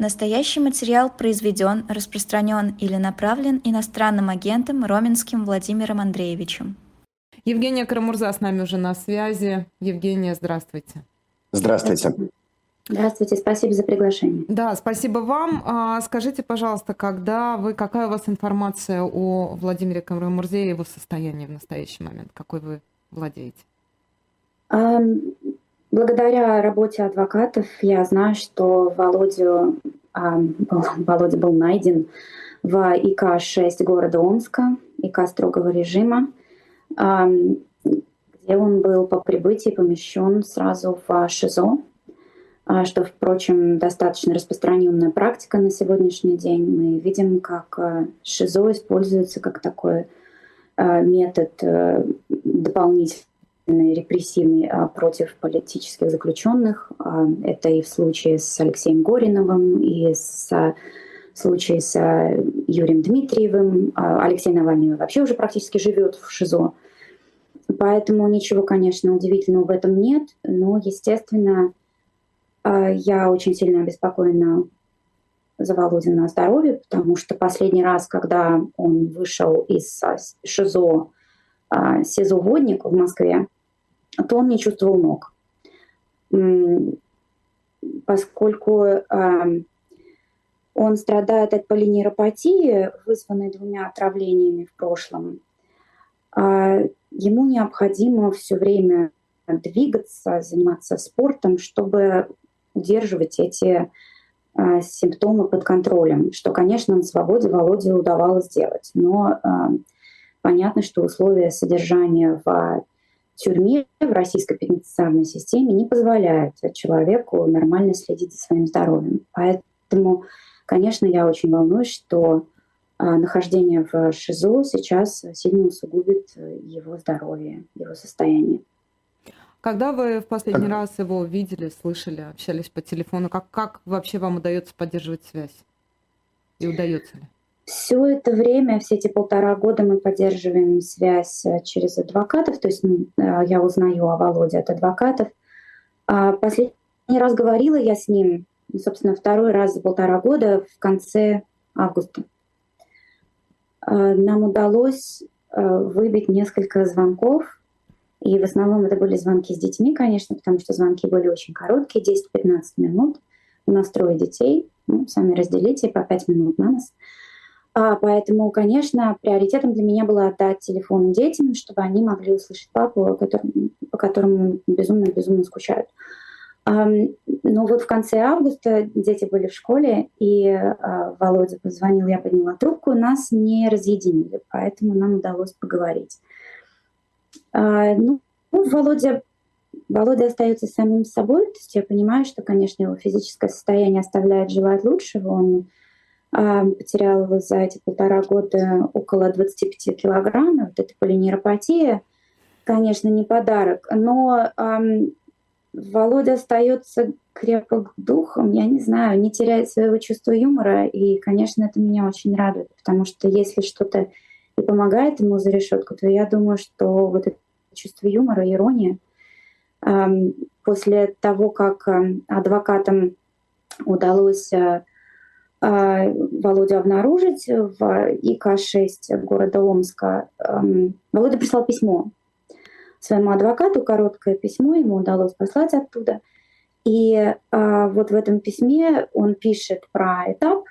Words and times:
Настоящий 0.00 0.60
материал 0.60 1.10
произведен, 1.10 1.84
распространен 1.86 2.74
или 2.78 2.96
направлен 2.96 3.60
иностранным 3.64 4.30
агентом 4.30 4.82
Роменским 4.82 5.44
Владимиром 5.44 6.00
Андреевичем. 6.00 6.76
Евгения 7.44 7.84
Карамурза 7.84 8.32
с 8.32 8.40
нами 8.40 8.62
уже 8.62 8.78
на 8.78 8.94
связи. 8.94 9.66
Евгения, 9.78 10.34
здравствуйте. 10.34 11.04
Здравствуйте. 11.52 12.14
Здравствуйте, 12.88 13.36
спасибо 13.36 13.74
за 13.74 13.82
приглашение. 13.82 14.46
Да, 14.48 14.74
спасибо 14.74 15.18
вам. 15.18 15.62
А, 15.66 16.00
скажите, 16.00 16.42
пожалуйста, 16.42 16.94
когда 16.94 17.58
вы, 17.58 17.74
какая 17.74 18.06
у 18.06 18.10
вас 18.10 18.22
информация 18.26 19.02
о 19.02 19.54
Владимире 19.54 20.00
Карамурзе 20.00 20.64
и 20.64 20.68
его 20.70 20.84
состоянии 20.84 21.44
в 21.44 21.50
настоящий 21.50 22.02
момент? 22.02 22.30
Какой 22.32 22.60
вы 22.60 22.80
владеете? 23.10 23.62
Благодаря 25.90 26.62
работе 26.62 27.02
адвокатов 27.02 27.66
я 27.82 28.04
знаю, 28.04 28.34
что 28.34 28.92
Володю, 28.96 29.76
Володя 30.14 31.36
был 31.36 31.52
найден 31.52 32.06
в 32.62 32.94
ИК-6 32.96 33.82
города 33.82 34.20
Омска, 34.20 34.76
ИК 34.98 35.26
строгого 35.26 35.70
режима, 35.70 36.28
где 36.90 38.56
он 38.56 38.80
был 38.80 39.06
по 39.06 39.20
прибытии 39.20 39.70
помещен 39.70 40.42
сразу 40.44 41.00
в 41.06 41.28
ШИЗО, 41.28 41.78
а, 42.66 42.84
что, 42.84 43.04
впрочем, 43.04 43.78
достаточно 43.78 44.32
распространенная 44.34 45.10
практика 45.10 45.58
на 45.58 45.70
сегодняшний 45.70 46.36
день. 46.36 46.64
Мы 46.64 47.00
видим, 47.00 47.40
как 47.40 47.78
а, 47.78 48.06
ШИЗО 48.22 48.72
используется 48.72 49.40
как 49.40 49.60
такой 49.60 50.06
а, 50.76 51.00
метод 51.00 51.50
э, 51.62 52.04
дополнительный 52.28 53.24
репрессивный 53.70 54.68
а, 54.68 54.88
против 54.88 55.34
политических 55.36 56.10
заключенных. 56.10 56.90
А, 56.98 57.26
это 57.44 57.68
и 57.68 57.82
в 57.82 57.88
случае 57.88 58.38
с 58.38 58.60
Алексеем 58.60 59.02
Гориновым, 59.02 59.82
и 59.82 60.12
с 60.14 60.50
в 61.32 61.38
случае 61.38 61.80
с 61.80 61.94
Юрием 62.66 63.02
Дмитриевым. 63.02 63.92
А, 63.94 64.24
Алексей 64.24 64.52
Навальный 64.52 64.96
вообще 64.96 65.22
уже 65.22 65.34
практически 65.34 65.78
живет 65.78 66.16
в 66.16 66.30
ШИЗО. 66.30 66.72
Поэтому 67.78 68.26
ничего, 68.28 68.62
конечно, 68.62 69.14
удивительного 69.14 69.64
в 69.64 69.70
этом 69.70 69.96
нет. 70.00 70.24
Но, 70.42 70.80
естественно, 70.84 71.72
я 72.64 73.30
очень 73.30 73.54
сильно 73.54 73.82
обеспокоена 73.82 74.64
за 75.56 75.74
Володина 75.74 76.26
здоровье, 76.26 76.80
потому 76.88 77.14
что 77.14 77.36
последний 77.36 77.84
раз, 77.84 78.08
когда 78.08 78.60
он 78.76 79.06
вышел 79.06 79.64
из 79.68 80.02
ШИЗО 80.44 81.10
СИЗО 82.04 82.36
«Водник» 82.36 82.84
в 82.84 82.92
Москве, 82.92 83.46
то 84.22 84.36
он 84.36 84.48
не 84.48 84.58
чувствовал 84.58 84.96
ног. 84.96 85.32
Поскольку 88.06 88.86
он 90.74 90.96
страдает 90.96 91.52
от 91.52 91.66
полинейропатии, 91.66 92.90
вызванной 93.04 93.50
двумя 93.50 93.86
отравлениями 93.86 94.64
в 94.64 94.72
прошлом, 94.74 95.40
а, 96.32 96.80
ему 97.10 97.46
необходимо 97.46 98.30
все 98.30 98.56
время 98.56 99.10
двигаться, 99.46 100.42
заниматься 100.42 100.96
спортом, 100.96 101.58
чтобы 101.58 102.28
удерживать 102.74 103.38
эти 103.40 103.90
а, 104.54 104.80
симптомы 104.80 105.48
под 105.48 105.64
контролем, 105.64 106.32
что, 106.32 106.52
конечно, 106.52 106.96
на 106.96 107.02
свободе 107.02 107.48
Володе 107.48 107.92
удавалось 107.92 108.46
сделать. 108.46 108.90
Но 108.94 109.38
а, 109.42 109.70
понятно, 110.40 110.82
что 110.82 111.02
условия 111.02 111.50
содержания 111.50 112.40
в 112.44 112.84
тюрьме 113.40 113.86
в 114.00 114.12
российской 114.12 114.56
пенитенциарной 114.56 115.24
системе 115.24 115.72
не 115.72 115.86
позволяют 115.86 116.54
человеку 116.74 117.46
нормально 117.46 117.94
следить 117.94 118.32
за 118.32 118.38
своим 118.38 118.66
здоровьем. 118.66 119.26
Поэтому, 119.32 120.24
конечно, 120.66 121.06
я 121.06 121.26
очень 121.26 121.50
волнуюсь, 121.50 121.92
что 121.92 122.46
а, 122.98 123.16
нахождение 123.16 123.86
в 123.90 124.12
ШИЗО 124.12 124.64
сейчас 124.64 125.24
сильно 125.34 125.66
усугубит 125.66 126.28
его 126.36 126.98
здоровье, 126.98 127.64
его 127.74 127.94
состояние. 127.94 128.60
Когда 129.60 129.92
вы 129.92 130.20
в 130.20 130.26
последний 130.26 130.68
раз 130.68 130.98
его 130.98 131.24
видели, 131.24 131.70
слышали, 131.70 132.22
общались 132.22 132.70
по 132.70 132.80
телефону, 132.80 133.28
как, 133.28 133.50
как 133.50 133.80
вообще 133.84 134.18
вам 134.18 134.36
удается 134.36 134.74
поддерживать 134.74 135.24
связь? 135.24 135.64
И 136.58 136.66
удается 136.66 137.16
ли? 137.16 137.22
Все 137.70 138.04
это 138.04 138.32
время, 138.32 138.80
все 138.80 138.96
эти 138.96 139.06
полтора 139.06 139.54
года 139.54 139.84
мы 139.84 139.98
поддерживаем 139.98 140.80
связь 140.80 141.44
э, 141.46 141.62
через 141.62 141.98
адвокатов, 141.98 142.58
то 142.58 142.66
есть 142.66 142.82
ну, 142.82 143.06
э, 143.16 143.44
я 143.46 143.62
узнаю 143.62 144.08
о 144.08 144.16
Володе 144.16 144.58
от 144.58 144.70
адвокатов. 144.70 145.28
А 146.08 146.32
последний 146.32 146.74
раз 147.10 147.32
говорила 147.32 147.76
я 147.76 147.94
с 147.94 148.08
ним, 148.08 148.46
собственно, 148.76 149.14
второй 149.14 149.52
раз 149.52 149.74
за 149.74 149.80
полтора 149.80 150.18
года 150.18 150.64
в 150.68 150.80
конце 150.80 151.42
августа. 151.76 152.24
А, 153.82 154.14
нам 154.16 154.42
удалось 154.42 155.22
э, 155.52 155.62
выбить 155.62 156.28
несколько 156.28 156.84
звонков, 156.86 157.60
и 158.20 158.36
в 158.36 158.42
основном 158.42 158.84
это 158.84 158.96
были 158.96 159.14
звонки 159.14 159.54
с 159.54 159.58
детьми, 159.58 159.94
конечно, 159.94 160.34
потому 160.34 160.58
что 160.58 160.72
звонки 160.72 161.06
были 161.06 161.28
очень 161.28 161.54
короткие, 161.54 162.04
10-15 162.04 162.62
минут. 162.78 163.20
У 163.66 163.70
нас 163.70 163.90
трое 163.90 164.18
детей, 164.18 164.68
ну, 164.88 165.06
сами 165.06 165.36
разделите 165.36 165.86
по 165.86 166.02
5 166.02 166.26
минут 166.26 166.58
на 166.58 166.72
нас. 166.72 166.92
А, 167.72 167.94
поэтому, 167.96 168.50
конечно, 168.50 169.16
приоритетом 169.20 169.74
для 169.74 169.84
меня 169.84 170.04
было 170.04 170.28
отдать 170.28 170.58
телефон 170.58 171.12
детям, 171.12 171.54
чтобы 171.54 171.82
они 171.82 172.02
могли 172.02 172.32
услышать 172.32 172.68
папу, 172.72 173.16
который, 173.18 173.72
по 173.90 173.96
которому 173.96 174.58
безумно-безумно 174.66 175.44
скучают. 175.44 175.88
А, 176.64 176.86
но 176.86 177.66
вот 177.66 177.82
в 177.82 177.86
конце 177.86 178.18
августа 178.18 178.82
дети 178.94 179.24
были 179.30 179.46
в 179.46 179.54
школе, 179.54 180.08
и 180.18 180.48
а, 180.48 181.16
Володя 181.18 181.58
позвонил, 181.62 182.08
я 182.08 182.18
подняла 182.18 182.54
трубку, 182.54 182.92
нас 182.92 183.30
не 183.30 183.68
разъединили, 183.68 184.40
поэтому 184.50 184.94
нам 184.94 185.14
удалось 185.14 185.52
поговорить. 185.52 186.18
А, 187.52 187.94
ну, 187.94 188.20
Володя 188.50 189.22
Володя 189.88 190.26
остается 190.26 190.66
самим 190.66 191.04
собой, 191.04 191.46
то 191.46 191.58
есть 191.58 191.74
я 191.74 191.82
понимаю, 191.82 192.24
что, 192.24 192.42
конечно, 192.42 192.82
его 192.82 192.96
физическое 192.96 193.48
состояние 193.48 194.00
оставляет 194.00 194.50
желать 194.50 194.84
лучшего, 194.84 195.30
он 195.30 195.66
потеряла 196.30 197.40
за 197.40 197.58
эти 197.58 197.80
полтора 197.84 198.22
года 198.22 198.88
около 198.92 199.32
25 199.32 199.96
килограмм. 199.96 200.58
Вот 200.66 200.78
эта 200.78 200.94
полинейропатия, 200.98 202.02
конечно, 202.64 203.08
не 203.08 203.24
подарок, 203.24 203.88
но 203.90 204.52
эм, 204.56 205.12
Володя 205.72 206.34
остается 206.34 207.12
крепок 207.32 207.92
духом, 207.96 208.52
я 208.52 208.66
не 208.66 208.80
знаю, 208.80 209.20
не 209.20 209.30
теряет 209.30 209.70
своего 209.70 209.98
чувства 209.98 210.32
юмора, 210.32 210.86
и, 210.86 211.18
конечно, 211.18 211.64
это 211.64 211.80
меня 211.80 212.06
очень 212.06 212.34
радует, 212.34 212.68
потому 212.76 213.04
что 213.04 213.28
если 213.28 213.60
что-то 213.60 214.08
и 214.58 214.62
помогает 214.62 215.20
ему 215.20 215.38
за 215.38 215.50
решетку, 215.50 215.94
то 215.94 216.08
я 216.08 216.26
думаю, 216.26 216.58
что 216.58 217.06
вот 217.06 217.26
это 217.26 217.36
чувство 217.72 218.08
юмора, 218.08 218.48
ирония, 218.50 218.98
эм, 219.82 220.34
после 220.64 221.14
того, 221.20 221.50
как 221.50 221.88
адвокатам 222.28 223.14
удалось 223.84 224.52
а, 224.52 224.84
Володю 225.60 226.78
обнаружить 226.78 227.46
в 227.46 228.14
ИК-6 228.22 229.18
города 229.24 229.60
Омска. 229.60 230.30
Володя 231.12 231.36
прислал 231.36 231.66
письмо 231.66 232.10
своему 233.00 233.30
адвокату, 233.30 233.82
короткое 233.82 234.36
письмо, 234.36 234.74
ему 234.74 234.96
удалось 234.96 235.34
послать 235.34 235.74
оттуда. 235.74 236.20
И 236.84 237.34
а, 237.50 237.88
вот 237.88 238.10
в 238.10 238.14
этом 238.14 238.40
письме 238.40 239.08
он 239.12 239.34
пишет 239.34 239.82
про 239.92 240.24
этап, 240.28 240.64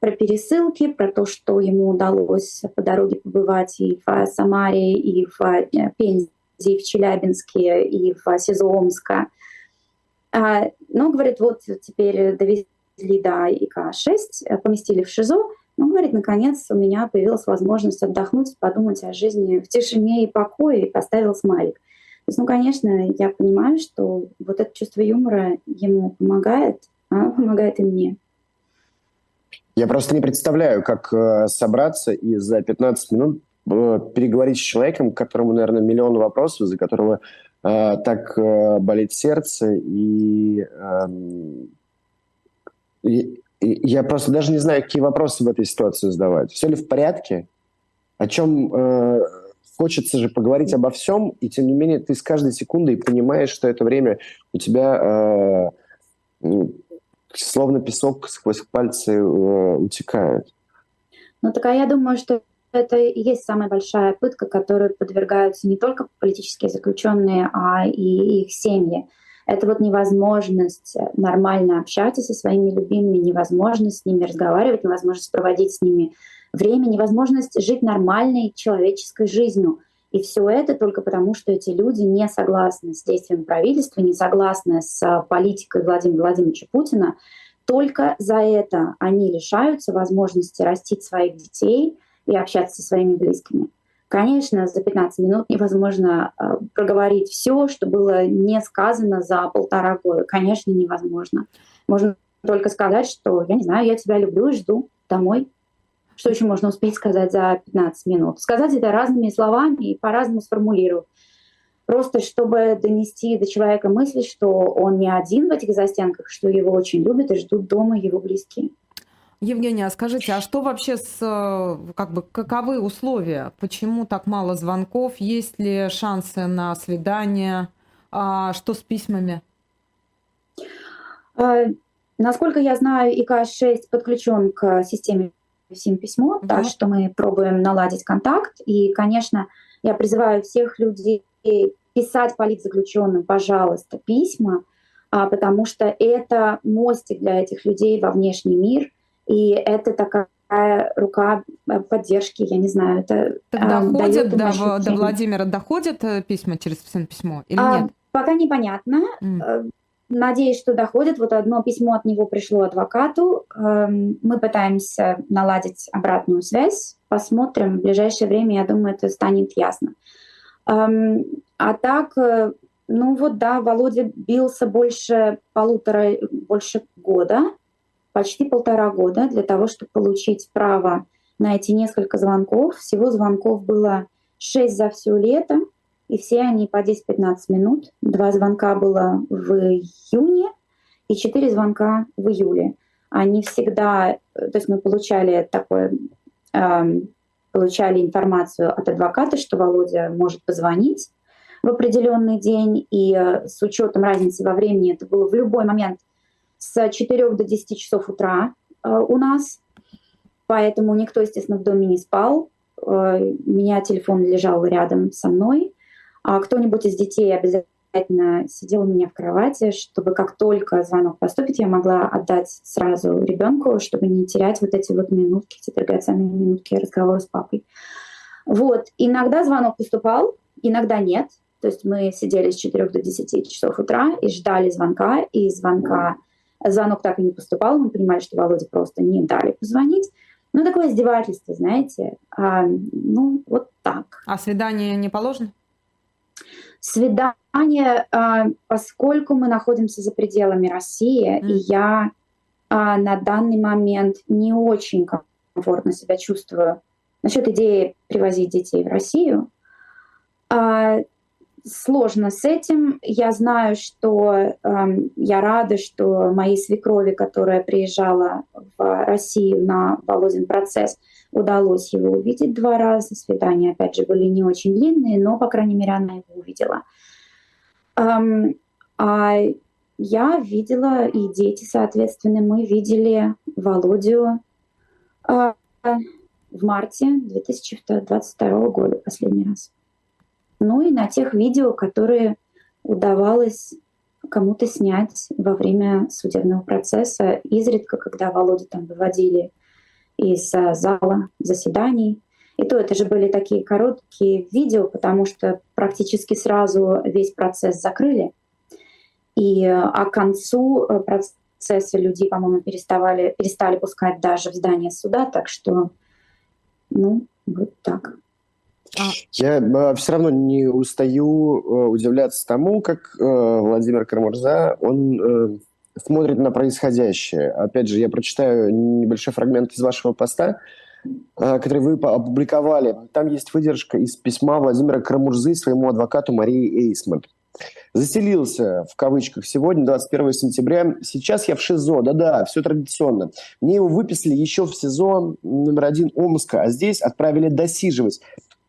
про 0.00 0.10
пересылки, 0.12 0.88
про 0.88 1.10
то, 1.10 1.26
что 1.26 1.60
ему 1.60 1.88
удалось 1.88 2.62
по 2.74 2.82
дороге 2.82 3.16
побывать 3.16 3.80
и 3.80 4.00
в 4.04 4.26
Самаре, 4.26 4.92
и 4.92 5.26
в 5.26 5.40
э, 5.42 5.68
Пензе, 5.96 6.28
и 6.58 6.78
в 6.78 6.82
Челябинске, 6.82 7.84
и 7.84 8.14
в 8.14 8.38
СИЗО 8.38 8.66
Омска. 8.66 9.26
А, 10.32 10.70
ну, 10.88 11.12
говорит, 11.12 11.40
вот 11.40 11.62
теперь 11.82 12.36
довести 12.36 12.68
довезли 13.00 13.20
до 13.20 13.46
ИК-6, 13.48 14.16
э, 14.46 14.58
поместили 14.58 15.02
в 15.02 15.08
ШИЗО. 15.08 15.36
Ну, 15.76 15.88
говорит, 15.88 16.12
наконец 16.12 16.66
у 16.70 16.74
меня 16.74 17.08
появилась 17.08 17.46
возможность 17.46 18.02
отдохнуть, 18.02 18.56
подумать 18.58 19.02
о 19.02 19.12
жизни 19.12 19.58
в 19.58 19.68
тишине 19.68 20.24
и 20.24 20.26
покое, 20.26 20.86
и 20.86 20.90
поставил 20.90 21.34
смайлик. 21.34 21.74
То 21.74 22.28
есть, 22.28 22.38
ну, 22.38 22.46
конечно, 22.46 23.10
я 23.18 23.30
понимаю, 23.30 23.78
что 23.78 24.26
вот 24.38 24.60
это 24.60 24.70
чувство 24.74 25.00
юмора 25.00 25.56
ему 25.66 26.10
помогает, 26.18 26.82
а 27.08 27.16
оно 27.16 27.32
помогает 27.32 27.80
и 27.80 27.84
мне. 27.84 28.16
Я 29.74 29.86
просто 29.86 30.14
не 30.14 30.20
представляю, 30.20 30.82
как 30.82 31.12
э, 31.14 31.46
собраться 31.48 32.12
и 32.12 32.36
за 32.36 32.60
15 32.60 33.12
минут 33.12 33.42
э, 33.70 34.00
переговорить 34.14 34.58
с 34.58 34.60
человеком, 34.60 35.12
которому, 35.12 35.54
наверное, 35.54 35.80
миллион 35.80 36.18
вопросов, 36.18 36.66
за 36.68 36.76
которого 36.76 37.20
э, 37.64 37.96
так 38.04 38.36
э, 38.36 38.78
болит 38.80 39.12
сердце, 39.12 39.72
и 39.72 40.60
э, 40.60 41.06
я 43.60 44.02
просто 44.02 44.30
даже 44.32 44.52
не 44.52 44.58
знаю, 44.58 44.82
какие 44.82 45.02
вопросы 45.02 45.44
в 45.44 45.48
этой 45.48 45.64
ситуации 45.64 46.10
задавать. 46.10 46.52
Все 46.52 46.68
ли 46.68 46.74
в 46.74 46.88
порядке? 46.88 47.46
О 48.18 48.26
чем 48.26 48.74
э, 48.74 49.20
хочется 49.76 50.18
же 50.18 50.28
поговорить 50.28 50.74
обо 50.74 50.90
всем, 50.90 51.30
и 51.40 51.48
тем 51.48 51.66
не 51.66 51.72
менее 51.72 52.00
ты 52.00 52.14
с 52.14 52.22
каждой 52.22 52.52
секундой 52.52 52.96
понимаешь, 52.96 53.50
что 53.50 53.68
это 53.68 53.84
время 53.84 54.18
у 54.52 54.58
тебя 54.58 55.72
э, 56.42 56.50
словно 57.32 57.80
песок 57.80 58.28
сквозь 58.28 58.62
пальцы 58.70 59.14
э, 59.14 59.76
утекает. 59.76 60.52
Ну 61.42 61.52
так 61.52 61.64
а 61.66 61.72
я 61.72 61.86
думаю, 61.86 62.18
что 62.18 62.42
это 62.72 62.96
и 62.96 63.20
есть 63.20 63.44
самая 63.44 63.68
большая 63.68 64.12
пытка, 64.12 64.46
которой 64.46 64.90
подвергаются 64.90 65.66
не 65.66 65.76
только 65.76 66.08
политические 66.18 66.70
заключенные, 66.70 67.50
а 67.52 67.86
и 67.86 68.42
их 68.42 68.52
семьи. 68.52 69.06
Это 69.46 69.66
вот 69.66 69.80
невозможность 69.80 70.96
нормально 71.16 71.80
общаться 71.80 72.20
со 72.22 72.34
своими 72.34 72.70
любимыми, 72.70 73.18
невозможность 73.18 74.02
с 74.02 74.04
ними 74.04 74.24
разговаривать, 74.24 74.84
невозможность 74.84 75.32
проводить 75.32 75.74
с 75.74 75.82
ними 75.82 76.12
время, 76.52 76.86
невозможность 76.86 77.60
жить 77.60 77.82
нормальной 77.82 78.52
человеческой 78.54 79.26
жизнью. 79.26 79.80
И 80.12 80.20
все 80.22 80.48
это 80.48 80.74
только 80.74 81.02
потому, 81.02 81.34
что 81.34 81.52
эти 81.52 81.70
люди 81.70 82.02
не 82.02 82.28
согласны 82.28 82.94
с 82.94 83.04
действиями 83.04 83.44
правительства, 83.44 84.00
не 84.00 84.12
согласны 84.12 84.82
с 84.82 85.24
политикой 85.28 85.84
Владимира 85.84 86.24
Владимировича 86.24 86.66
Путина. 86.70 87.16
Только 87.64 88.16
за 88.18 88.38
это 88.38 88.96
они 88.98 89.30
лишаются 89.30 89.92
возможности 89.92 90.62
растить 90.62 91.04
своих 91.04 91.36
детей 91.36 91.96
и 92.26 92.36
общаться 92.36 92.82
со 92.82 92.88
своими 92.88 93.14
близкими. 93.14 93.68
Конечно, 94.10 94.66
за 94.66 94.82
15 94.82 95.18
минут 95.20 95.46
невозможно 95.48 96.32
э, 96.36 96.56
проговорить 96.74 97.28
все, 97.28 97.68
что 97.68 97.86
было 97.86 98.26
не 98.26 98.60
сказано 98.60 99.22
за 99.22 99.46
полтора 99.54 100.00
года. 100.02 100.24
Конечно, 100.24 100.72
невозможно. 100.72 101.46
Можно 101.86 102.16
только 102.44 102.70
сказать, 102.70 103.06
что, 103.06 103.46
я 103.46 103.54
не 103.54 103.62
знаю, 103.62 103.86
я 103.86 103.94
тебя 103.94 104.18
люблю 104.18 104.48
и 104.48 104.52
жду 104.52 104.88
домой. 105.08 105.46
Что 106.16 106.30
еще 106.30 106.44
можно 106.44 106.70
успеть 106.70 106.96
сказать 106.96 107.30
за 107.30 107.62
15 107.64 108.06
минут? 108.06 108.40
Сказать 108.40 108.74
это 108.74 108.90
разными 108.90 109.30
словами 109.30 109.92
и 109.92 109.96
по-разному 109.96 110.40
сформулировать. 110.40 111.06
Просто 111.86 112.18
чтобы 112.18 112.76
донести 112.82 113.38
до 113.38 113.46
человека 113.46 113.88
мысль, 113.88 114.22
что 114.22 114.50
он 114.50 114.98
не 114.98 115.08
один 115.08 115.48
в 115.48 115.52
этих 115.52 115.72
застенках, 115.72 116.28
что 116.28 116.48
его 116.48 116.72
очень 116.72 117.04
любят 117.04 117.30
и 117.30 117.36
ждут 117.36 117.68
дома 117.68 117.96
его 117.96 118.18
близкие. 118.18 118.70
Евгения, 119.42 119.86
а 119.86 119.90
скажите, 119.90 120.34
а 120.34 120.42
что 120.42 120.60
вообще 120.60 120.98
с, 120.98 121.18
как 121.94 122.12
бы, 122.12 122.22
каковы 122.22 122.78
условия? 122.78 123.52
Почему 123.58 124.04
так 124.04 124.26
мало 124.26 124.54
звонков? 124.54 125.14
Есть 125.16 125.58
ли 125.58 125.88
шансы 125.88 126.46
на 126.46 126.74
свидание? 126.74 127.68
А 128.10 128.52
что 128.52 128.74
с 128.74 128.82
письмами? 128.82 129.40
А, 131.36 131.64
насколько 132.18 132.60
я 132.60 132.76
знаю, 132.76 133.14
ИК-6 133.18 133.84
подключен 133.90 134.52
к 134.52 134.82
системе 134.84 135.30
всем 135.72 135.96
письмо, 135.96 136.40
да. 136.42 136.56
так 136.56 136.66
что 136.66 136.86
мы 136.86 137.12
пробуем 137.14 137.62
наладить 137.62 138.04
контакт. 138.04 138.60
И, 138.66 138.92
конечно, 138.92 139.46
я 139.82 139.94
призываю 139.94 140.42
всех 140.42 140.78
людей 140.78 141.22
писать 141.94 142.36
политзаключенным, 142.36 143.22
пожалуйста, 143.22 143.98
письма, 143.98 144.64
а, 145.10 145.26
потому 145.26 145.64
что 145.64 145.86
это 145.98 146.60
мостик 146.62 147.20
для 147.20 147.40
этих 147.40 147.64
людей 147.64 148.00
во 148.00 148.10
внешний 148.10 148.56
мир, 148.56 148.90
и 149.30 149.50
это 149.50 149.92
такая 149.92 150.92
рука 150.96 151.44
э, 151.70 151.78
поддержки, 151.78 152.42
я 152.42 152.56
не 152.56 152.66
знаю, 152.66 153.00
это 153.00 153.36
доходит 153.52 154.30
до, 154.30 154.78
до 154.80 154.92
Владимира, 154.92 155.44
доходят 155.44 156.02
э, 156.02 156.22
письма 156.22 156.58
через 156.58 156.78
письмо 156.78 157.44
или 157.46 157.60
а, 157.60 157.82
нет? 157.82 157.90
Пока 158.10 158.34
непонятно. 158.34 159.04
Mm. 159.22 159.70
Надеюсь, 160.08 160.58
что 160.58 160.74
доходит. 160.74 161.20
Вот 161.20 161.32
одно 161.32 161.62
письмо 161.62 161.94
от 161.94 162.04
него 162.04 162.26
пришло 162.26 162.62
адвокату. 162.62 163.46
Эм, 163.54 164.18
мы 164.22 164.40
пытаемся 164.40 165.22
наладить 165.28 165.88
обратную 165.92 166.42
связь. 166.42 166.96
Посмотрим. 167.06 167.78
В 167.78 167.82
ближайшее 167.82 168.26
время, 168.26 168.56
я 168.56 168.64
думаю, 168.64 168.96
это 168.96 169.08
станет 169.08 169.52
ясно. 169.54 169.94
Эм, 170.66 171.26
а 171.58 171.74
так, 171.74 172.18
э, 172.18 172.50
ну 172.88 173.14
вот 173.14 173.38
да, 173.38 173.60
Володя 173.60 174.10
бился 174.16 174.66
больше 174.66 175.38
полутора, 175.52 176.16
больше 176.32 176.82
года, 176.96 177.52
почти 178.12 178.48
полтора 178.48 178.90
года 178.90 179.28
для 179.28 179.42
того, 179.42 179.66
чтобы 179.66 179.90
получить 179.92 180.48
право 180.52 181.06
на 181.38 181.56
эти 181.56 181.72
несколько 181.72 182.18
звонков. 182.18 182.76
Всего 182.76 183.10
звонков 183.10 183.64
было 183.64 184.06
шесть 184.38 184.76
за 184.76 184.90
все 184.90 185.16
лето 185.16 185.60
и 186.08 186.18
все 186.18 186.40
они 186.40 186.66
по 186.66 186.82
10-15 186.82 187.36
минут. 187.48 187.92
Два 188.02 188.32
звонка 188.32 188.74
было 188.74 189.24
в 189.30 189.52
июне 189.52 190.50
и 191.08 191.14
четыре 191.14 191.50
звонка 191.50 192.06
в 192.16 192.28
июле. 192.28 192.74
Они 193.10 193.42
всегда, 193.42 194.18
то 194.34 194.50
есть 194.54 194.68
мы 194.68 194.78
получали 194.78 195.48
такое, 195.50 195.92
э, 196.52 197.00
получали 197.52 198.00
информацию 198.00 198.72
от 198.76 198.88
адвоката, 198.88 199.36
что 199.36 199.56
Володя 199.56 200.10
может 200.10 200.44
позвонить 200.44 201.10
в 201.62 201.68
определенный 201.68 202.40
день, 202.40 202.86
и 202.90 203.14
э, 203.14 203.46
с 203.46 203.60
учетом 203.62 204.02
разницы 204.02 204.44
во 204.44 204.54
времени 204.54 204.94
это 204.94 205.06
было 205.06 205.28
в 205.28 205.34
любой 205.34 205.64
момент 205.64 206.00
с 206.60 206.90
4 206.90 207.30
до 207.30 207.42
10 207.42 207.78
часов 207.78 208.08
утра 208.08 208.54
э, 208.84 208.88
у 208.88 209.16
нас, 209.16 209.60
поэтому 210.46 210.94
никто, 210.94 211.20
естественно, 211.20 211.58
в 211.58 211.62
доме 211.62 211.86
не 211.86 211.96
спал. 211.96 212.50
Э, 212.80 212.84
у 212.86 213.50
меня 213.50 213.80
телефон 213.80 214.22
лежал 214.22 214.64
рядом 214.64 215.10
со 215.10 215.28
мной, 215.28 215.74
а 216.22 216.38
кто-нибудь 216.38 216.84
из 216.84 216.96
детей 216.96 217.34
обязательно 217.34 218.46
сидел 218.46 218.82
у 218.82 218.84
меня 218.84 219.08
в 219.08 219.14
кровати, 219.14 219.72
чтобы 219.72 220.12
как 220.12 220.36
только 220.36 220.82
звонок 220.82 221.18
поступит, 221.18 221.58
я 221.58 221.66
могла 221.66 222.06
отдать 222.06 222.60
сразу 222.62 223.18
ребенку, 223.18 223.80
чтобы 223.80 224.06
не 224.06 224.26
терять 224.26 224.60
вот 224.60 224.74
эти 224.74 224.92
вот 224.92 225.10
минутки, 225.10 225.58
эти 225.60 225.74
драгоценные 225.74 226.28
минутки 226.28 226.74
разговора 226.74 227.18
с 227.20 227.26
папой. 227.26 227.64
Вот. 228.44 228.88
Иногда 228.98 229.44
звонок 229.44 229.78
поступал, 229.78 230.36
иногда 230.62 231.00
нет. 231.00 231.28
То 231.60 231.68
есть 231.68 231.84
мы 231.84 232.12
сидели 232.12 232.50
с 232.50 232.56
4 232.56 232.88
до 232.90 233.02
10 233.02 233.50
часов 233.50 233.78
утра 233.78 234.14
и 234.20 234.28
ждали 234.28 234.70
звонка, 234.70 235.22
и 235.32 235.48
звонка, 235.50 236.16
звонок 236.64 237.02
так 237.02 237.18
и 237.18 237.22
не 237.22 237.32
поступал. 237.32 237.78
Мы 237.78 237.90
понимали, 237.90 238.20
что 238.20 238.36
Володе 238.36 238.66
просто 238.66 239.02
не 239.02 239.22
дали 239.22 239.52
позвонить. 239.52 240.10
Ну, 240.52 240.64
такое 240.64 240.88
издевательство, 240.88 241.54
знаете. 241.54 242.16
А, 242.36 242.64
ну, 242.66 243.42
вот 243.46 243.70
так. 243.82 244.22
А 244.26 244.36
свидание 244.36 244.96
не 244.96 245.08
положено? 245.08 245.52
Свидание, 246.80 248.06
а, 248.10 248.46
поскольку 248.66 249.34
мы 249.34 249.48
находимся 249.48 250.00
за 250.02 250.10
пределами 250.12 250.68
России, 250.68 251.40
mm. 251.40 251.46
и 251.46 251.52
я 251.70 252.10
а, 252.68 252.96
на 252.96 253.16
данный 253.16 253.58
момент 253.58 254.16
не 254.28 254.52
очень 254.52 255.06
комфортно 255.06 255.92
себя 255.92 256.16
чувствую 256.16 256.80
насчет 257.22 257.46
идеи 257.48 257.94
привозить 258.08 258.50
детей 258.50 258.82
в 258.82 258.88
Россию. 258.88 259.50
А, 260.48 260.98
сложно 261.64 262.30
с 262.30 262.44
этим. 262.44 262.98
Я 263.02 263.32
знаю, 263.32 263.76
что 263.76 264.32
э, 264.32 264.56
я 265.16 265.40
рада, 265.40 265.76
что 265.76 266.32
моей 266.32 266.56
свекрови, 266.56 267.12
которая 267.12 267.62
приезжала 267.62 268.44
в 268.52 269.04
Россию 269.04 269.64
на 269.64 269.98
Володин 270.06 270.46
процесс, 270.46 270.98
удалось 271.32 271.92
его 271.92 272.18
увидеть 272.18 272.54
два 272.54 272.78
раза. 272.78 273.14
Свидания, 273.14 273.72
опять 273.72 273.96
же, 273.96 274.04
были 274.04 274.24
не 274.24 274.42
очень 274.42 274.74
длинные, 274.74 275.20
но, 275.20 275.38
по 275.38 275.48
крайней 275.48 275.74
мере, 275.74 275.92
она 275.92 276.14
его 276.14 276.40
увидела. 276.40 276.82
Эм, 277.96 278.56
а 278.98 279.36
я 279.98 280.40
видела, 280.40 281.06
и 281.06 281.32
дети, 281.32 281.64
соответственно, 281.64 282.40
мы 282.40 282.64
видели 282.64 283.34
Володю 283.56 284.40
э, 285.28 285.52
в 285.82 286.64
марте 286.64 287.18
2022 287.22 288.68
года 288.68 288.96
последний 288.96 289.44
раз 289.44 289.72
ну 290.60 290.82
и 290.82 290.90
на 290.90 291.08
тех 291.08 291.34
видео, 291.34 291.72
которые 291.72 292.36
удавалось 292.82 293.74
кому-то 294.28 294.66
снять 294.66 295.28
во 295.36 295.54
время 295.54 296.08
судебного 296.10 296.60
процесса, 296.60 297.40
изредка, 297.44 297.96
когда 297.96 298.30
Володю 298.30 298.66
там 298.66 298.86
выводили 298.86 299.50
из 300.16 300.52
а, 300.54 300.74
зала 300.74 301.28
заседаний. 301.38 302.20
И 302.58 302.64
то 302.64 302.76
это 302.76 302.94
же 302.94 303.06
были 303.06 303.30
такие 303.30 303.64
короткие 303.64 304.46
видео, 304.52 304.86
потому 304.86 305.24
что 305.24 305.60
практически 305.74 306.34
сразу 306.34 307.00
весь 307.04 307.32
процесс 307.32 307.80
закрыли. 307.80 308.32
И 309.34 309.64
а 309.64 310.04
к 310.04 310.10
концу 310.10 310.84
э, 310.84 311.00
процесса 311.00 311.98
людей, 311.98 312.28
по-моему, 312.28 312.60
переставали, 312.60 313.34
перестали 313.38 313.78
пускать 313.78 314.20
даже 314.20 314.50
в 314.50 314.54
здание 314.54 314.90
суда, 314.90 315.24
так 315.24 315.48
что, 315.48 315.90
ну, 316.90 317.24
вот 317.46 317.72
так. 317.80 318.18
Я 319.32 319.58
э, 319.58 319.94
все 319.94 320.12
равно 320.12 320.30
не 320.30 320.66
устаю 320.66 321.58
э, 321.58 321.88
удивляться 321.88 322.46
тому, 322.46 322.80
как 322.80 323.16
э, 323.18 323.24
Владимир 323.24 324.04
Карамурза, 324.04 324.76
он 324.80 325.60
смотрит 325.96 326.38
на 326.38 326.50
происходящее. 326.50 327.50
Опять 327.50 327.88
же, 327.88 327.98
я 327.98 328.08
прочитаю 328.08 328.74
небольшой 328.74 329.34
фрагмент 329.34 329.72
из 329.72 329.80
вашего 329.80 330.12
поста, 330.12 330.58
который 331.34 331.80
вы 331.80 331.92
опубликовали. 331.94 332.96
Там 333.12 333.26
есть 333.26 333.52
выдержка 333.52 333.98
из 333.98 334.16
письма 334.16 334.60
Владимира 334.60 335.00
Карамурзы 335.00 335.54
своему 335.54 335.88
адвокату 335.88 336.32
Марии 336.32 336.88
Эйсман. 336.88 337.22
Заселился, 337.92 338.84
в 338.90 338.94
кавычках, 338.94 339.44
сегодня, 339.44 339.84
21 339.84 340.32
сентября. 340.32 340.94
Сейчас 341.02 341.48
я 341.48 341.56
в 341.56 341.60
ШИЗО. 341.60 342.02
Да-да, 342.02 342.44
все 342.44 342.62
традиционно. 342.62 343.30
Мне 343.60 343.76
его 343.76 343.88
выписали 343.88 344.34
еще 344.34 344.64
в 344.64 344.74
СИЗО 344.74 345.36
номер 345.42 345.84
один 345.84 346.10
Омска, 346.14 346.62
а 346.62 346.70
здесь 346.70 347.02
отправили 347.02 347.48
досиживать. 347.48 348.20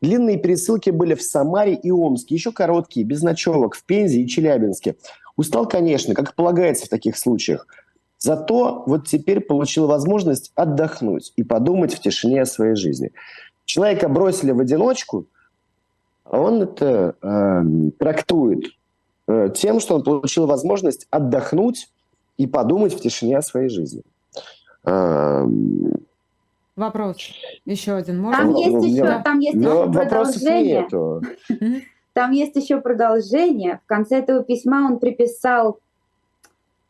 Длинные 0.02 0.38
пересылки 0.38 0.90
были 0.90 1.14
в 1.14 1.22
Самаре 1.22 1.76
и 1.76 1.92
Омске, 1.92 2.34
еще 2.34 2.52
короткие, 2.52 3.06
без 3.06 3.22
ночевок, 3.22 3.76
в 3.76 3.84
Пензе 3.84 4.22
и 4.22 4.28
Челябинске. 4.28 4.96
Устал, 5.38 5.68
конечно, 5.68 6.16
как 6.16 6.34
полагается 6.34 6.88
в 6.88 6.90
таких 6.90 7.18
случаях. 7.18 7.68
Зато 8.18 8.84
вот 8.86 9.08
теперь 9.08 9.42
получил 9.42 9.88
возможность 9.88 10.52
отдохнуть 10.56 11.34
и 11.36 11.44
подумать 11.44 11.94
в 11.94 12.00
тишине 12.00 12.42
о 12.42 12.46
своей 12.46 12.76
жизни. 12.76 13.12
Человека 13.66 14.10
бросили 14.10 14.52
в 14.52 14.60
одиночку, 14.60 15.28
а 16.26 16.40
он 16.40 16.62
это 16.62 17.16
э, 17.22 17.62
трактует 17.98 18.66
э, 19.28 19.50
тем, 19.56 19.80
что 19.80 19.96
он 19.96 20.04
получил 20.04 20.46
возможность 20.46 21.08
отдохнуть 21.10 21.90
и 22.38 22.48
подумать 22.48 22.94
в 22.94 23.02
тишине 23.02 23.38
о 23.38 23.42
своей 23.42 23.70
жизни. 23.70 24.04
Э, 24.84 25.48
Вопрос 26.82 27.18
еще 27.66 27.94
один. 27.94 28.22
Можно? 28.22 28.38
Там 28.38 28.56
есть 28.56 28.86
еще, 28.86 29.22
там 29.24 29.40
есть 29.40 29.56
еще 29.56 29.92
продолжение. 29.92 30.82
Нету. 30.82 31.22
Там 32.14 32.32
есть 32.32 32.56
еще 32.58 32.82
продолжение. 32.82 33.80
В 33.86 33.88
конце 33.88 34.18
этого 34.20 34.44
письма 34.44 34.86
он 34.86 35.00
приписал 35.00 35.80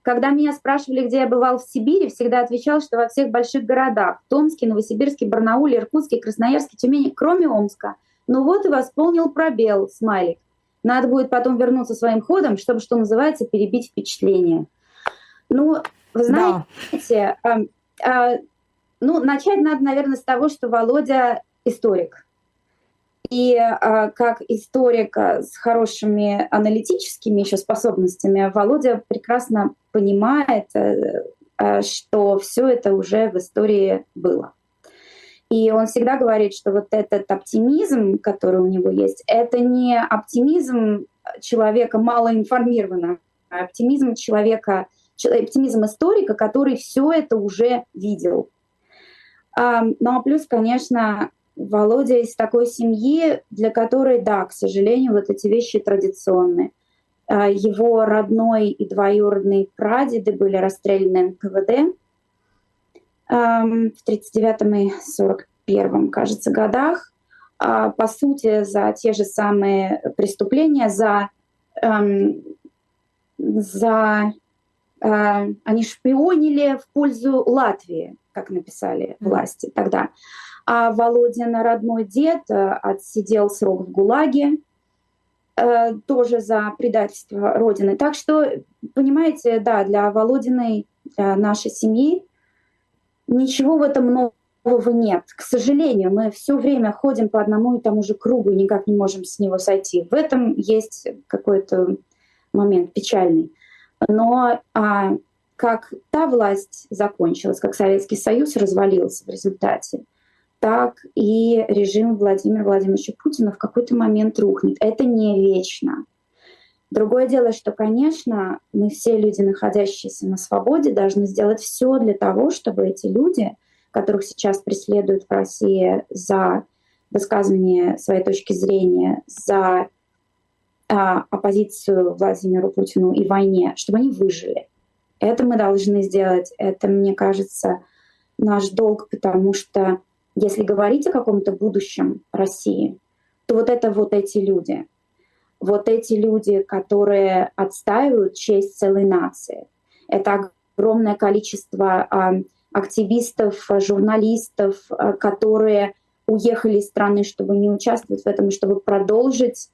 когда 0.03 0.31
меня 0.31 0.53
спрашивали, 0.53 1.05
где 1.05 1.17
я 1.17 1.27
бывал 1.27 1.59
в 1.59 1.63
Сибири, 1.63 2.09
всегда 2.09 2.41
отвечал, 2.41 2.81
что 2.81 2.97
во 2.97 3.07
всех 3.07 3.29
больших 3.29 3.65
городах. 3.65 4.23
Томске, 4.29 4.67
Новосибирске, 4.67 5.27
Барнауле, 5.27 5.77
Иркутске, 5.77 6.19
Красноярске, 6.19 6.75
Тюмени, 6.77 7.09
кроме 7.09 7.47
Омска. 7.47 7.95
Ну 8.27 8.43
вот 8.43 8.65
и 8.65 8.69
восполнил 8.69 9.29
пробел, 9.29 9.87
смайлик. 9.89 10.39
Надо 10.83 11.07
будет 11.07 11.29
потом 11.29 11.57
вернуться 11.57 11.93
своим 11.93 12.21
ходом, 12.21 12.57
чтобы, 12.57 12.79
что 12.79 12.95
называется, 12.95 13.45
перебить 13.45 13.89
впечатление. 13.89 14.65
Ну, 15.49 15.75
вы 16.13 16.23
знаете, 16.23 17.37
да. 17.43 17.59
э, 18.03 18.09
э, 18.09 18.39
ну, 19.01 19.23
начать 19.23 19.59
надо, 19.59 19.83
наверное, 19.83 20.15
с 20.15 20.23
того, 20.23 20.47
что 20.47 20.69
Володя 20.69 21.41
историк. 21.65 22.25
И 23.29 23.55
а, 23.55 24.09
как 24.11 24.41
историка 24.47 25.41
с 25.41 25.55
хорошими 25.57 26.47
аналитическими 26.51 27.41
еще 27.41 27.57
способностями, 27.57 28.51
Володя 28.53 29.03
прекрасно 29.07 29.73
понимает, 29.91 30.67
э, 30.73 31.23
э, 31.57 31.81
что 31.81 32.39
все 32.39 32.67
это 32.67 32.93
уже 32.93 33.29
в 33.29 33.37
истории 33.37 34.05
было. 34.15 34.53
И 35.49 35.71
он 35.71 35.87
всегда 35.87 36.17
говорит, 36.17 36.53
что 36.53 36.71
вот 36.71 36.87
этот 36.91 37.29
оптимизм, 37.29 38.17
который 38.17 38.61
у 38.61 38.67
него 38.67 38.89
есть, 38.89 39.23
это 39.27 39.59
не 39.59 39.99
оптимизм 39.99 41.05
человека 41.41 41.99
малоинформированного, 41.99 43.17
а 43.49 43.63
оптимизм 43.65 44.13
человека, 44.15 44.87
оптимизм 45.23 45.85
историка, 45.85 46.35
который 46.35 46.77
все 46.77 47.11
это 47.11 47.35
уже 47.35 47.83
видел. 47.93 48.49
Ну 49.55 49.95
а 50.01 50.21
плюс, 50.21 50.47
конечно, 50.47 51.31
Володя 51.55 52.17
из 52.19 52.35
такой 52.35 52.65
семьи, 52.65 53.41
для 53.49 53.69
которой, 53.69 54.21
да, 54.21 54.45
к 54.45 54.53
сожалению, 54.53 55.13
вот 55.13 55.29
эти 55.29 55.47
вещи 55.47 55.79
традиционные. 55.79 56.71
А, 57.27 57.49
его 57.49 58.05
родной 58.05 58.69
и 58.69 58.87
двоюродные 58.87 59.67
прадеды 59.75 60.31
были 60.31 60.57
расстреляны 60.57 61.29
НКВД 61.29 61.95
в 63.29 64.03
39 64.05 64.87
и 64.87 64.93
41 65.01 66.09
кажется, 66.09 66.51
годах. 66.51 67.13
А, 67.57 67.91
по 67.91 68.07
сути, 68.07 68.63
за 68.63 68.93
те 68.93 69.13
же 69.13 69.23
самые 69.23 70.01
преступления, 70.17 70.89
за, 70.89 71.29
за 73.39 74.33
они 74.99 75.83
шпионили 75.83 76.77
в 76.77 76.87
пользу 76.93 77.43
Латвии, 77.43 78.15
как 78.31 78.49
написали 78.49 79.17
власти 79.19 79.71
тогда. 79.73 80.09
А 80.65 80.91
Володин 80.91 81.55
родной 81.55 82.03
дед 82.03 82.41
э, 82.49 82.71
отсидел 82.81 83.49
срок 83.49 83.87
в 83.87 83.91
ГУЛАГе, 83.91 84.57
э, 85.57 85.93
тоже 86.05 86.39
за 86.39 86.73
предательство 86.77 87.53
Родины. 87.53 87.95
Так 87.95 88.15
что, 88.15 88.45
понимаете, 88.93 89.59
да, 89.59 89.83
для 89.83 90.11
Володиной, 90.11 90.87
для 91.03 91.35
нашей 91.35 91.71
семьи 91.71 92.23
ничего 93.27 93.77
в 93.77 93.81
этом 93.81 94.31
нового 94.63 94.89
нет. 94.91 95.23
К 95.35 95.41
сожалению, 95.41 96.11
мы 96.11 96.31
все 96.31 96.57
время 96.57 96.91
ходим 96.91 97.29
по 97.29 97.41
одному 97.41 97.77
и 97.77 97.81
тому 97.81 98.03
же 98.03 98.13
кругу 98.13 98.51
и 98.51 98.55
никак 98.55 98.87
не 98.87 98.95
можем 98.95 99.23
с 99.23 99.39
него 99.39 99.57
сойти. 99.57 100.07
В 100.09 100.13
этом 100.13 100.53
есть 100.57 101.07
какой-то 101.27 101.97
момент 102.53 102.93
печальный. 102.93 103.51
Но 104.07 104.61
а, 104.73 105.17
как 105.61 105.93
та 106.09 106.25
власть 106.25 106.87
закончилась, 106.89 107.59
как 107.59 107.75
Советский 107.75 108.15
Союз 108.15 108.55
развалился 108.55 109.25
в 109.25 109.27
результате, 109.27 110.05
так 110.59 110.95
и 111.13 111.63
режим 111.67 112.15
Владимира 112.15 112.63
Владимировича 112.63 113.13
Путина 113.21 113.51
в 113.51 113.59
какой-то 113.59 113.95
момент 113.95 114.39
рухнет. 114.39 114.77
Это 114.79 115.03
не 115.05 115.39
вечно. 115.39 116.05
Другое 116.89 117.27
дело, 117.27 117.51
что, 117.51 117.71
конечно, 117.73 118.57
мы 118.73 118.89
все 118.89 119.15
люди, 119.15 119.41
находящиеся 119.41 120.27
на 120.27 120.37
свободе, 120.37 120.93
должны 120.93 121.27
сделать 121.27 121.59
все 121.59 121.99
для 121.99 122.15
того, 122.15 122.49
чтобы 122.49 122.87
эти 122.87 123.05
люди, 123.05 123.51
которых 123.91 124.23
сейчас 124.23 124.63
преследуют 124.63 125.25
в 125.29 125.31
России 125.31 126.03
за 126.09 126.63
высказывание 127.11 127.99
своей 127.99 128.23
точки 128.23 128.53
зрения, 128.53 129.21
за 129.27 129.89
а, 130.89 131.25
оппозицию 131.29 132.15
Владимиру 132.15 132.71
Путину 132.71 133.11
и 133.11 133.27
войне, 133.27 133.73
чтобы 133.75 133.99
они 133.99 134.09
выжили. 134.09 134.67
Это 135.21 135.45
мы 135.45 135.55
должны 135.55 136.01
сделать. 136.01 136.51
Это, 136.57 136.87
мне 136.87 137.13
кажется, 137.13 137.83
наш 138.37 138.69
долг, 138.69 139.07
потому 139.09 139.53
что 139.53 140.01
если 140.35 140.63
говорить 140.63 141.07
о 141.07 141.11
каком-то 141.11 141.51
будущем 141.51 142.21
России, 142.33 142.97
то 143.45 143.55
вот 143.55 143.69
это 143.69 143.91
вот 143.91 144.13
эти 144.13 144.39
люди. 144.39 144.87
Вот 145.59 145.87
эти 145.87 146.13
люди, 146.13 146.63
которые 146.63 147.51
отстаивают 147.55 148.33
честь 148.33 148.79
целой 148.79 149.05
нации. 149.05 149.67
Это 150.07 150.49
огромное 150.75 151.15
количество 151.15 152.07
э, 152.09 152.43
активистов, 152.73 153.69
журналистов, 153.77 154.77
э, 154.89 155.13
которые 155.13 155.93
уехали 156.25 156.79
из 156.79 156.87
страны, 156.87 157.23
чтобы 157.23 157.57
не 157.57 157.69
участвовать 157.69 158.23
в 158.23 158.27
этом, 158.27 158.49
чтобы 158.49 158.79
продолжить 158.79 159.69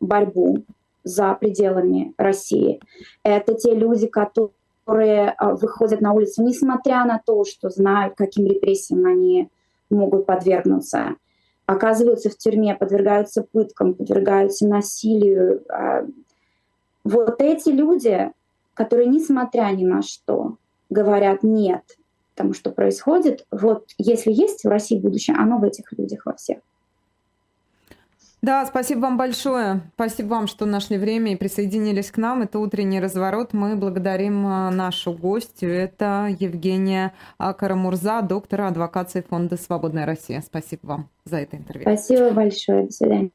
борьбу 0.00 0.64
за 1.04 1.34
пределами 1.34 2.14
России. 2.16 2.80
Это 3.22 3.54
те 3.54 3.74
люди, 3.74 4.06
которые 4.06 5.34
выходят 5.38 6.00
на 6.00 6.12
улицу, 6.12 6.42
несмотря 6.42 7.04
на 7.04 7.20
то, 7.24 7.44
что 7.44 7.70
знают, 7.70 8.14
каким 8.16 8.46
репрессиям 8.46 9.06
они 9.06 9.48
могут 9.90 10.26
подвергнуться, 10.26 11.16
оказываются 11.66 12.28
в 12.30 12.36
тюрьме, 12.36 12.74
подвергаются 12.74 13.46
пыткам, 13.50 13.94
подвергаются 13.94 14.66
насилию. 14.66 15.64
А, 15.70 16.04
вот 17.04 17.40
эти 17.40 17.70
люди, 17.70 18.30
которые, 18.74 19.08
несмотря 19.08 19.70
ни 19.72 19.84
на 19.84 20.02
что, 20.02 20.56
говорят 20.90 21.42
«нет», 21.42 21.82
тому, 22.34 22.52
что 22.52 22.70
происходит, 22.70 23.46
вот 23.50 23.86
если 23.96 24.32
есть 24.32 24.64
в 24.64 24.68
России 24.68 24.98
будущее, 24.98 25.36
оно 25.36 25.58
в 25.58 25.64
этих 25.64 25.92
людях 25.92 26.26
во 26.26 26.34
всех. 26.34 26.58
Да, 28.44 28.66
спасибо 28.66 29.00
вам 29.00 29.16
большое. 29.16 29.80
Спасибо 29.94 30.26
вам, 30.28 30.48
что 30.48 30.66
нашли 30.66 30.98
время 30.98 31.32
и 31.32 31.36
присоединились 31.36 32.10
к 32.10 32.18
нам. 32.18 32.42
Это 32.42 32.58
«Утренний 32.58 33.00
разворот». 33.00 33.54
Мы 33.54 33.74
благодарим 33.74 34.46
а, 34.46 34.70
нашу 34.70 35.14
гостью. 35.14 35.72
Это 35.72 36.28
Евгения 36.38 37.14
Карамурза, 37.38 38.20
доктора 38.20 38.68
адвокации 38.68 39.24
Фонда 39.26 39.56
«Свободная 39.56 40.04
Россия». 40.04 40.42
Спасибо 40.42 40.80
вам 40.82 41.08
за 41.24 41.38
это 41.38 41.56
интервью. 41.56 41.84
Спасибо 41.84 42.32
большое. 42.32 42.84
До 42.84 42.92
свидания. 42.92 43.30